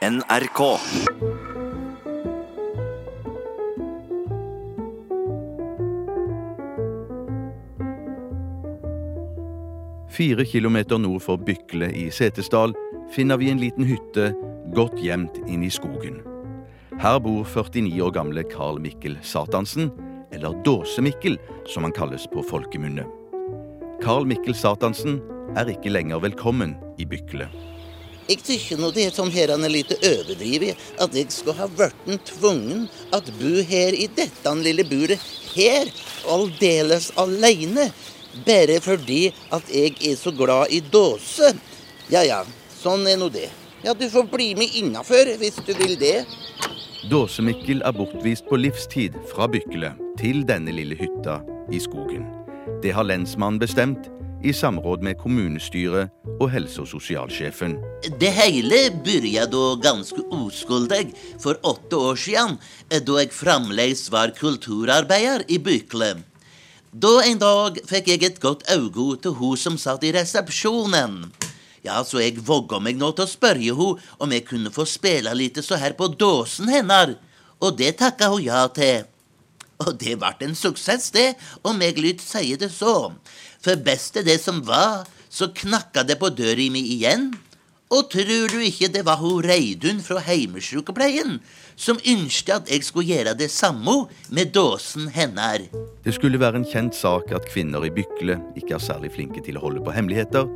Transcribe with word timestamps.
NRK. 0.00 0.78
Fire 10.08 10.44
kilometer 10.44 10.98
nord 10.98 11.20
for 11.20 11.36
Bykle 11.36 11.90
i 11.92 12.06
Setesdal 12.10 12.72
finner 13.12 13.36
vi 13.36 13.50
en 13.52 13.60
liten 13.60 13.84
hytte 13.84 14.30
godt 14.72 14.96
gjemt 15.04 15.36
inn 15.44 15.66
i 15.66 15.68
skogen. 15.68 16.22
Her 16.96 17.18
bor 17.20 17.44
49 17.44 18.00
år 18.00 18.14
gamle 18.16 18.44
Carl 18.48 18.80
Mikkel 18.80 19.18
Satansen, 19.20 19.90
eller 20.32 20.56
Dåse-Mikkel 20.64 21.36
som 21.68 21.84
han 21.84 21.92
kalles 21.92 22.24
på 22.32 22.40
folkemunne. 22.48 23.04
Carl 24.00 24.24
Mikkel 24.24 24.56
Satansen 24.56 25.20
er 25.60 25.68
ikke 25.68 25.92
lenger 25.92 26.24
velkommen 26.24 26.78
i 26.96 27.04
Bykle. 27.04 27.50
Jeg 28.28 28.42
tykker 28.46 28.78
nå 28.80 28.90
det 28.94 29.08
er 29.08 29.14
sånn 29.14 29.32
her 29.34 29.52
han 29.54 29.64
er 29.66 29.72
litt 29.72 29.92
overdrevet, 29.96 30.78
at 31.02 31.14
jeg 31.16 31.32
skal 31.34 31.56
ha 31.58 31.68
vært 31.78 32.06
tvungen 32.28 32.86
at 33.16 33.30
bo 33.40 33.52
her 33.66 33.96
i 33.96 34.06
dette 34.16 34.54
lille 34.60 34.84
buret 34.86 35.22
her, 35.54 35.90
aldeles 36.30 37.10
alene, 37.18 37.90
bare 38.46 38.78
fordi 38.84 39.32
at 39.50 39.72
jeg 39.72 39.96
er 40.12 40.18
så 40.18 40.30
glad 40.34 40.70
i 40.70 40.80
dåse. 40.80 41.54
Ja 42.10 42.22
ja, 42.26 42.44
sånn 42.82 43.06
er 43.10 43.18
nå 43.18 43.30
det. 43.32 43.48
Ja, 43.82 43.94
du 43.94 44.06
får 44.12 44.28
bli 44.30 44.52
med 44.54 44.76
innafor 44.76 45.34
hvis 45.40 45.58
du 45.66 45.72
vil 45.74 45.96
det. 45.98 46.26
Dåse-Mikkel 47.10 47.80
er 47.80 47.96
bortvist 47.96 48.44
på 48.50 48.60
livstid 48.60 49.16
fra 49.30 49.48
Bykle 49.48 49.94
til 50.20 50.44
denne 50.46 50.74
lille 50.76 50.98
hytta 51.00 51.40
i 51.72 51.80
skogen. 51.80 52.39
Det 52.82 52.94
har 52.94 53.04
lensmannen 53.04 53.58
bestemt 53.60 54.08
i 54.42 54.52
samråd 54.52 55.02
med 55.04 55.18
kommunestyret 55.20 56.08
og 56.40 56.48
helse- 56.52 56.80
og 56.80 56.88
sosialsjefen. 56.88 57.76
Det 58.20 58.30
hele 58.32 58.78
begynte 59.04 59.60
ganske 59.82 60.22
uskyldig 60.32 61.10
for 61.42 61.60
åtte 61.62 61.96
år 61.96 62.16
siden, 62.16 62.56
da 62.88 63.18
jeg 63.20 63.34
fremdeles 63.36 64.06
var 64.12 64.32
kulturarbeider 64.38 65.44
i 65.48 65.58
Bykle. 65.58 66.14
Da 66.90 67.12
en 67.22 67.38
dag 67.38 67.78
fikk 67.86 68.08
jeg 68.08 68.24
et 68.24 68.40
godt 68.40 68.64
øye 68.72 69.16
til 69.22 69.36
hun 69.38 69.56
som 69.56 69.76
satt 69.78 70.02
i 70.04 70.14
resepsjonen. 70.16 71.30
Ja, 71.84 72.02
så 72.04 72.20
jeg 72.20 72.40
våga 72.44 72.80
meg 72.82 72.98
nå 73.00 73.12
til 73.14 73.24
å 73.24 73.30
spørre 73.30 73.60
henne 73.60 74.16
om 74.18 74.32
jeg 74.32 74.48
kunne 74.48 74.72
få 74.74 74.84
spille 74.88 75.32
litt 75.36 75.60
så 75.64 75.78
her 75.80 75.94
på 75.96 76.10
dåsen 76.12 76.68
hennes, 76.68 77.16
og 77.60 77.76
det 77.78 77.96
takka 78.00 78.32
hun 78.32 78.42
ja 78.42 78.66
til. 78.74 79.04
Og 79.86 79.94
det 80.00 80.16
ble 80.20 80.32
en 80.44 80.56
suksess, 80.56 81.10
det, 81.14 81.34
om 81.64 81.80
eg 81.84 82.00
lyt 82.00 82.20
seie 82.24 82.58
det 82.60 82.70
så. 82.74 83.12
For 83.64 83.80
beste 83.84 84.24
det 84.26 84.40
som 84.42 84.60
var, 84.66 85.06
så 85.30 85.50
knakka 85.54 86.04
det 86.04 86.18
på 86.20 86.32
døra 86.34 86.66
mi 86.72 86.82
igjen. 86.96 87.30
Og 87.90 88.06
tror 88.12 88.52
du 88.52 88.60
ikke 88.62 88.86
det 88.94 89.02
var 89.02 89.18
hun 89.18 89.42
Reidun 89.42 89.98
fra 90.04 90.20
heimesjukepleien 90.22 91.40
som 91.74 91.98
ønsket 91.98 92.52
at 92.54 92.70
jeg 92.70 92.84
skulle 92.86 93.08
gjøre 93.10 93.34
det 93.34 93.48
samme 93.50 94.04
med 94.30 94.52
dåsen 94.54 95.08
hennar? 95.10 95.64
Det 96.04 96.14
skulle 96.14 96.38
være 96.38 96.60
en 96.60 96.68
kjent 96.70 96.94
sak 96.94 97.32
at 97.34 97.48
kvinner 97.50 97.82
i 97.82 97.90
Bykle 97.90 98.38
ikke 98.60 98.76
er 98.76 98.84
særlig 98.84 99.10
flinke 99.16 99.42
til 99.42 99.58
å 99.58 99.64
holde 99.64 99.82
på 99.82 99.96
hemmeligheter. 99.96 100.46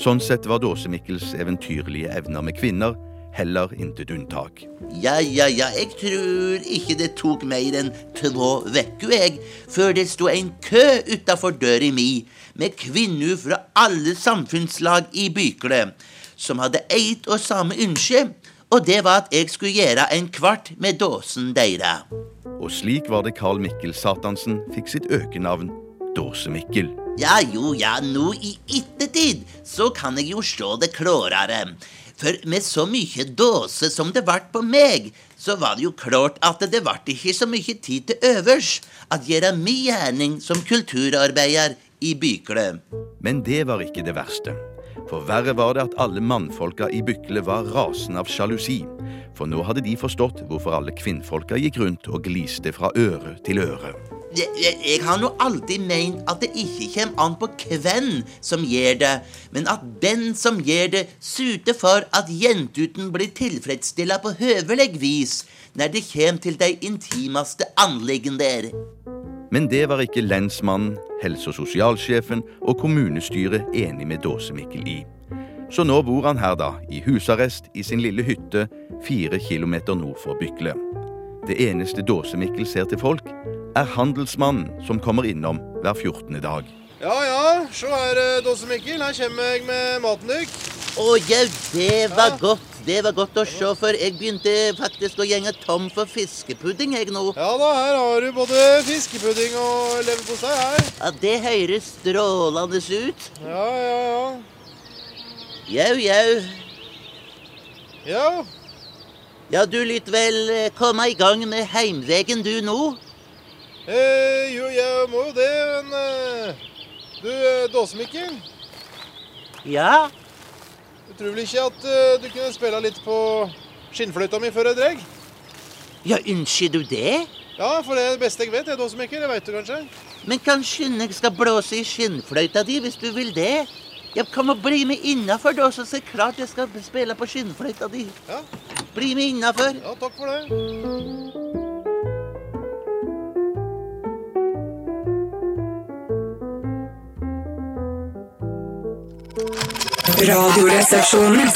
Sånn 0.00 0.22
sett 0.24 0.48
var 0.48 0.62
Dåse-Mikkels 0.64 1.34
eventyrlige 1.36 2.14
evner 2.16 2.48
med 2.48 2.56
kvinner 2.56 2.96
heller 3.36 3.72
intet 3.76 4.10
unntak. 4.10 4.64
Ja, 5.02 5.18
ja, 5.20 5.46
ja, 5.48 5.70
jeg 5.76 5.90
tror 6.00 6.66
ikke 6.66 6.96
det 6.98 7.12
tok 7.20 7.44
mer 7.48 7.76
enn 7.78 7.92
to 8.18 8.30
uker, 8.30 9.12
jeg, 9.12 9.38
før 9.70 9.94
det 9.96 10.08
sto 10.10 10.28
en 10.30 10.52
kø 10.64 10.84
utafor 11.10 11.54
døra 11.56 11.90
mi 11.94 12.26
med 12.58 12.76
kvinner 12.80 13.36
fra 13.40 13.62
alle 13.78 14.16
samfunnslag 14.18 15.10
i 15.12 15.30
Bykle, 15.34 15.92
som 16.36 16.60
hadde 16.62 16.82
eit 16.90 17.28
og 17.30 17.40
samme 17.40 17.78
ønske, 17.78 18.28
og 18.70 18.86
det 18.86 19.02
var 19.04 19.24
at 19.24 19.34
jeg 19.34 19.50
skulle 19.50 19.74
gjøre 19.74 20.10
en 20.14 20.28
kvart 20.30 20.72
med 20.78 21.00
dåsen 21.02 21.54
deira. 21.56 22.00
Og 22.60 22.70
slik 22.70 23.08
var 23.10 23.24
det 23.24 23.38
Carl 23.38 23.60
Mikkel 23.62 23.94
Satansen 23.96 24.60
fikk 24.74 24.90
sitt 24.92 25.08
økenavn 25.10 25.72
Dåse-Mikkel. 26.16 26.99
Ja 27.18 27.40
jo, 27.42 27.72
ja, 27.74 27.96
nå 28.04 28.30
i 28.38 28.54
ettertid 28.78 29.42
så 29.66 29.90
kan 29.94 30.18
jeg 30.20 30.30
jo 30.30 30.42
se 30.44 30.68
det 30.80 30.92
klårere. 30.94 31.74
For 32.20 32.36
med 32.52 32.62
så 32.62 32.84
mye 32.88 33.24
dåse 33.36 33.88
som 33.90 34.12
det 34.12 34.26
vart 34.28 34.50
på 34.52 34.62
meg, 34.62 35.10
så 35.40 35.56
var 35.56 35.78
det 35.78 35.86
jo 35.86 35.94
klart 35.96 36.36
at 36.44 36.60
det 36.70 36.82
vart 36.84 37.08
ikke 37.08 37.32
så 37.34 37.48
mye 37.48 37.76
tid 37.80 38.10
til 38.10 38.26
øvers 38.36 38.80
at 39.10 39.24
gjøre 39.26 39.54
mi 39.56 39.78
gjerning 39.88 40.36
som 40.44 40.60
kulturarbeider 40.68 41.78
i 42.04 42.12
Bykle. 42.14 42.66
Men 43.24 43.42
det 43.44 43.64
var 43.68 43.82
ikke 43.84 44.04
det 44.04 44.14
verste. 44.16 44.54
For 45.08 45.24
verre 45.26 45.56
var 45.56 45.74
det 45.74 45.88
at 45.88 45.98
alle 45.98 46.22
mannfolka 46.22 46.90
i 46.92 47.00
Bykle 47.02 47.42
var 47.48 47.66
rasende 47.72 48.20
av 48.20 48.30
sjalusi. 48.30 48.82
For 49.34 49.48
nå 49.48 49.64
hadde 49.64 49.84
de 49.88 49.96
forstått 49.98 50.44
hvorfor 50.46 50.76
alle 50.76 50.94
kvinnfolka 50.94 51.58
gikk 51.58 51.80
rundt 51.80 52.12
og 52.12 52.24
gliste 52.28 52.76
fra 52.76 52.92
øre 53.00 53.38
til 53.46 53.64
øre. 53.64 53.96
Jeg, 54.36 54.46
jeg, 54.86 55.00
har 55.02 55.18
nå 55.18 55.32
alltid 55.42 55.82
meint 55.90 56.20
at 56.30 56.38
det 56.44 56.52
ikke 56.54 56.86
kommer 56.94 57.24
an 57.24 57.32
på 57.40 57.48
hvem 57.82 58.10
som 58.38 58.62
gjør 58.62 59.00
det, 59.00 59.14
men 59.50 59.66
at 59.66 59.82
den 60.02 60.36
som 60.38 60.60
gjør 60.62 60.92
det, 60.94 61.02
suter 61.18 61.74
for 61.74 62.06
at 62.14 62.30
jentuten 62.30 63.10
blir 63.10 63.32
tilfredsstilla 63.34 64.20
på 64.22 64.36
høvelig 64.38 64.92
vis 65.02 65.40
når 65.74 65.90
det 65.96 66.06
kommer 66.12 66.42
til 66.46 66.58
de 66.60 66.70
intimeste 66.86 67.66
anliggender. 67.78 68.70
Men 69.50 69.66
det 69.66 69.88
var 69.90 69.98
ikke 69.98 70.22
lensmannen, 70.22 70.94
helse- 71.22 71.50
og 71.50 71.56
sosialsjefen 71.58 72.44
og 72.62 72.78
kommunestyret 72.78 73.66
enig 73.74 74.06
med 74.06 74.22
Dåse-Mikkel 74.22 74.86
i. 74.86 75.00
Så 75.70 75.82
nå 75.86 76.00
bor 76.06 76.26
han 76.26 76.38
her, 76.38 76.54
da, 76.54 76.76
i 76.90 77.02
husarrest 77.02 77.66
i 77.74 77.82
sin 77.82 78.02
lille 78.02 78.22
hytte 78.26 78.68
fire 79.06 79.38
kilometer 79.42 79.94
nord 79.94 80.18
for 80.22 80.38
Bykle. 80.38 80.74
Det 81.46 81.58
eneste 81.66 82.02
Dåse-Mikkel 82.06 82.66
ser 82.66 82.86
til 82.90 82.98
folk, 82.98 83.26
er 83.76 83.84
handelsmannen 83.96 84.68
som 84.86 85.00
kommer 85.02 85.26
innom 85.28 85.60
hver 85.84 85.94
14. 85.94 86.40
dag. 86.42 86.64
Ja 87.00 87.14
ja, 87.24 87.66
se 87.72 87.88
her, 87.88 88.18
Dåse 88.44 88.66
Mikkel. 88.68 89.00
Her 89.00 89.14
kommer 89.16 89.42
jeg 89.54 89.62
med 89.68 90.02
maten 90.04 90.28
deres. 90.28 90.50
Å 91.00 91.14
jau, 91.16 91.46
det 91.72 92.10
var 92.16 92.30
Ja. 92.34 92.36
godt. 92.40 92.66
Det 92.84 93.02
var 93.04 93.12
godt 93.12 93.34
å 93.36 93.44
se, 93.46 93.74
for 93.76 93.92
jeg 93.92 94.14
begynte 94.18 94.52
faktisk 94.76 95.18
å 95.20 95.24
gjenge 95.28 95.52
tom 95.64 95.90
for 95.90 96.06
fiskepudding 96.06 96.94
jeg 96.96 97.10
nå. 97.12 97.34
Ja 97.36 97.56
da, 97.58 97.68
her 97.76 97.96
har 97.96 98.20
du 98.20 98.32
både 98.32 98.82
fiskepudding 98.84 99.54
og 99.54 100.00
leverpostei 100.04 100.54
her. 100.56 100.78
Ja, 101.00 101.10
Det 101.10 101.40
høres 101.44 101.84
strålende 102.00 102.80
ut. 102.80 103.30
Ja, 103.44 103.66
ja, 103.76 103.98
ja. 104.08 104.36
Jau, 105.68 105.94
jau. 105.96 106.42
Ja, 108.06 108.44
Ja, 109.50 109.64
du 109.66 109.84
lyt 109.84 110.06
vel 110.06 110.48
eh, 110.50 110.70
komme 110.78 111.08
i 111.10 111.14
gang 111.14 111.42
med 111.48 111.66
heimvegen 111.66 112.42
du 112.42 112.60
nå? 112.62 112.96
Eh, 113.88 114.50
jo, 114.56 114.66
jeg 114.74 115.08
må 115.12 115.24
jo 115.28 115.32
det, 115.36 115.50
men 115.88 115.94
eh, 116.00 116.66
Du, 117.22 117.30
Dåsemikkel? 117.72 118.36
Ja? 119.68 120.08
Du 121.08 121.14
tror 121.18 121.34
vel 121.34 121.42
ikke 121.44 121.66
at 121.68 121.84
eh, 121.84 122.14
du 122.22 122.28
kunne 122.32 122.52
spille 122.54 122.80
litt 122.86 123.00
på 123.04 123.16
skinnfløyta 123.92 124.40
mi 124.40 124.52
før 124.54 124.70
jeg 124.70 124.78
dreg? 124.80 125.02
Ja, 126.08 126.16
ønsker 126.32 126.72
du 126.72 126.80
det? 126.88 127.26
Ja, 127.58 127.74
for 127.84 127.92
det 127.98 128.06
er 128.06 128.14
det 128.14 128.22
beste 128.22 128.46
jeg 128.46 128.52
vet, 128.54 128.70
jeg, 128.72 128.78
Dåsemikkel. 128.80 129.20
Det 129.20 129.28
veit 129.28 129.44
du 129.44 129.52
kanskje? 129.52 129.82
Men 130.24 130.40
kanskje 130.44 130.88
jeg 130.96 131.14
skal 131.16 131.34
blåse 131.36 131.76
i 131.76 131.84
skinnfløyta 131.84 132.62
di 132.64 132.78
hvis 132.80 132.96
du 133.00 133.10
vil 133.16 133.34
det? 133.36 133.66
Kom 134.32 134.50
og 134.50 134.58
bli 134.64 134.84
med 134.88 135.04
innafor, 135.06 135.52
da, 135.54 135.68
så 135.70 135.84
er 135.84 136.00
det 136.00 136.08
klart 136.08 136.40
jeg 136.40 136.48
skal 136.50 136.72
spille 136.82 137.14
på 137.14 137.28
skinnfløyta 137.30 137.86
di. 137.92 138.06
Ja, 138.28 138.40
Bli 138.94 139.14
med 139.14 139.36
innafor. 139.36 139.76
ja 139.76 139.94
takk 140.00 140.16
for 140.16 140.26
det. 140.26 141.39
Radioresepsjonen. 150.26 151.50